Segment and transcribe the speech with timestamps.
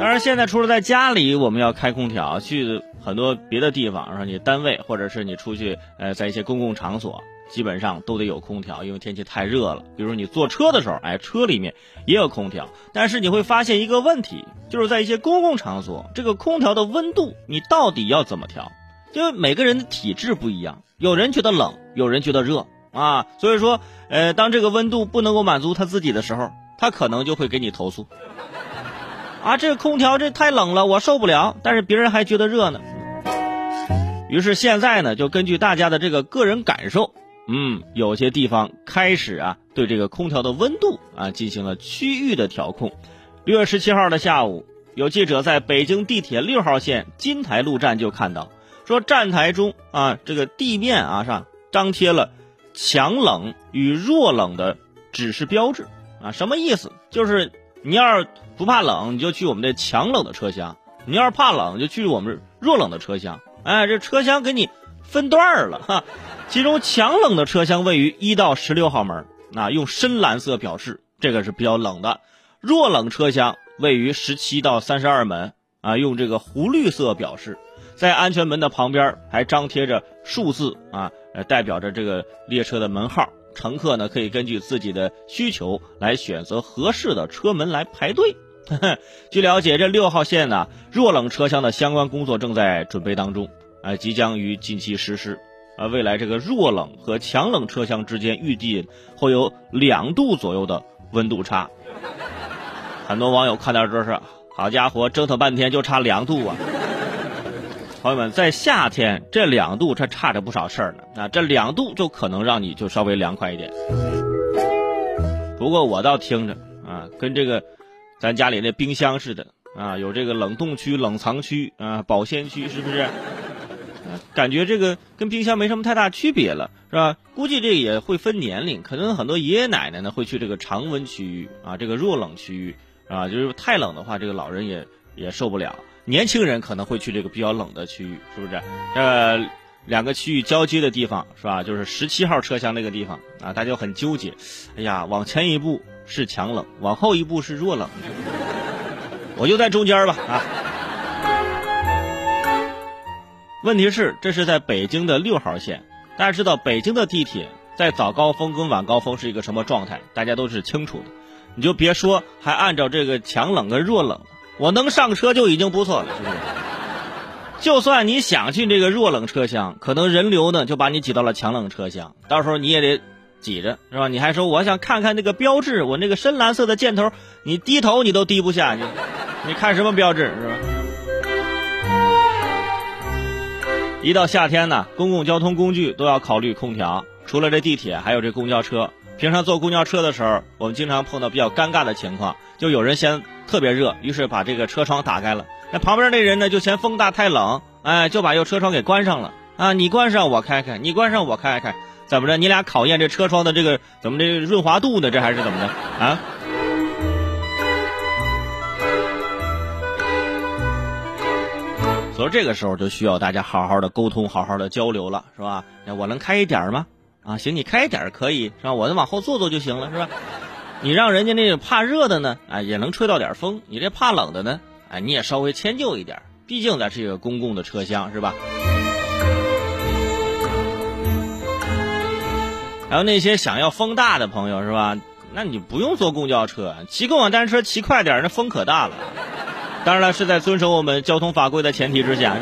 [0.00, 9.84] 当然，现在除了在家里我们要开空调，去很多别的地方，说你单位或者是你出去，呃，在一些公共场所，基本上都得有空调，因为天气太热了。
[9.98, 11.74] 比如你坐车的时候，哎，车里面
[12.06, 12.66] 也有空调。
[12.94, 18.72] 但是你会发现一个问题，就是在一些公共场所，这个空调的温度你到底要怎么调？
[19.12, 23.26] 因为每个人的体质不一样，有人觉得冷，有人觉得热啊。
[23.38, 23.78] 所以说，
[24.08, 28.06] 呃，当这个温度不能够满足他自己的时候，他可能就会给你投诉。
[29.42, 31.56] 啊，这个空调这太冷了，我受不了。
[31.62, 32.80] 但是别人还觉得热呢。
[34.28, 37.14] 于是现在呢，就根据大家的这个个人感受，
[37.48, 42.92] 嗯，有些地方开始啊，对这个空调的温度啊进行了区域的调控。
[43.44, 48.50] 六月十七号的下午，有记者在北京地铁六号线金台路站就看到，
[48.84, 52.30] 说站台中啊，这个地面啊上张贴了
[52.74, 54.76] 强冷与弱冷的
[55.12, 55.86] 指示标志
[56.22, 56.92] 啊，什么意思？
[57.10, 57.50] 就是
[57.82, 58.28] 你要是。
[58.56, 60.76] 不怕冷，你就去我们这强冷的车厢；
[61.06, 63.40] 你要是怕冷，就去我们弱冷的车厢。
[63.64, 64.68] 哎，这车厢给你
[65.02, 66.04] 分段了哈。
[66.48, 72.20] 其中强冷的车厢位于一到十六号门，啊，用深蓝色表示，这个是比较冷的。
[72.60, 77.56] 弱冷车厢位于十七到三十二门，啊，用这个湖绿色表示。
[77.96, 81.12] 在安全门的旁边还张贴着数字啊，
[81.48, 83.30] 代表着这个列车的门号。
[83.54, 88.36] 乘客呢可以根据自己的需求来选择合适的车门来排队。
[89.30, 93.48] 据了解，这六号线呢，弱冷车厢的相关工作正在准备当中，
[93.82, 95.40] 啊，即将于近期实施。
[95.76, 101.70] 啊，未来这个弱冷和强冷车厢之间预计会有两度左右的温度差。
[103.08, 104.20] 很多网友看到这是，
[104.54, 106.54] 好家伙，折腾半天就差两度啊！
[108.02, 111.22] 朋友们，在夏天这两度，这差着不少事儿呢。
[111.22, 113.70] 啊，这两度就可能让你就稍微凉快一点。
[115.58, 116.54] 不过我倒听着
[116.86, 117.62] 啊，跟这个。
[118.18, 123.06] 咱家里那冰箱似的啊，有这个冷冻区、冷藏区啊、保鲜区，是不是？
[124.34, 127.16] 感觉这个跟冰箱没什么太大区别了，是吧？
[127.34, 132.76] 估计这也会分年龄，可能很多爷爷奶奶呢会去这个常温区域啊，这个弱冷区域
[133.08, 134.86] 啊，就是太冷的话，这个老人也
[135.16, 135.74] 也受不了。
[136.10, 138.60] 年轻人可能会去这个比较冷的区域，是不是？
[138.94, 139.48] 呃，
[139.86, 141.62] 两个区域交接的地方是吧？
[141.62, 144.34] 就是十七号车厢那个地方啊，大家很纠结。
[144.76, 145.80] 哎呀，往前一步。
[146.12, 147.88] 是强冷，往后一步是弱冷，
[149.36, 150.42] 我就在中间吧啊。
[153.62, 155.84] 问题是，这是在北京的六号线，
[156.16, 161.04] 大家知道北京的地铁在早高峰跟晚高峰是一个什么状态，大家都是清楚的。
[161.54, 164.20] 你就别说还按照这个强冷跟弱冷，
[164.60, 166.36] 我能上车就已经不错了，是不是？
[167.60, 173.00] 就算你想进这个弱冷车厢，可能人流呢就把你挤到了强冷车厢，到时候你也得。
[173.40, 174.08] 挤着是吧？
[174.08, 177.10] 你还说我想看看那个标志，我那个深蓝色的箭头，
[177.42, 178.82] 你低头你都低不下去，
[179.46, 180.54] 你看什么标志是吧？
[184.02, 188.90] 一到夏天呢，公共交通工具都要考虑空调，除了这地铁，还有这公交车。
[189.16, 199.72] 平常坐公交车的时候，我们经常碰到比较尴尬的情况，就有人先特别热，于是把这个车窗打开了，那旁边那人呢就嫌风大太冷，哎，就把右车窗给关上了啊！
[199.72, 201.74] 你关上我开开，你关上我开开。
[202.06, 202.36] 怎么着？
[202.36, 205.10] 你俩考验这车窗的这个怎么这润滑度呢？
[205.10, 205.66] 这还是怎么的
[206.04, 206.18] 啊？
[212.14, 215.64] 所以这个时候就需要大家好好的沟通，好好的交流了，是吧？
[215.96, 216.86] 我能开一点吗？
[217.22, 218.74] 啊，行，你开一点可以，是吧？
[218.74, 220.08] 我能往后坐坐就行了，是吧？
[220.82, 228.34] 你让人家那个怕热的呢，啊，也能吹到点风；你这怕冷的呢，哎，你也稍微迁就一点，毕竟咱是一个公共的车厢，是吧？
[232.88, 234.96] 还有那些想要风大的朋友是吧？
[235.34, 238.94] 那你不用坐公交车，骑共享单车骑快点，那风可大了。
[239.84, 242.36] 当然了，是在遵守我们交通法规的前提之下。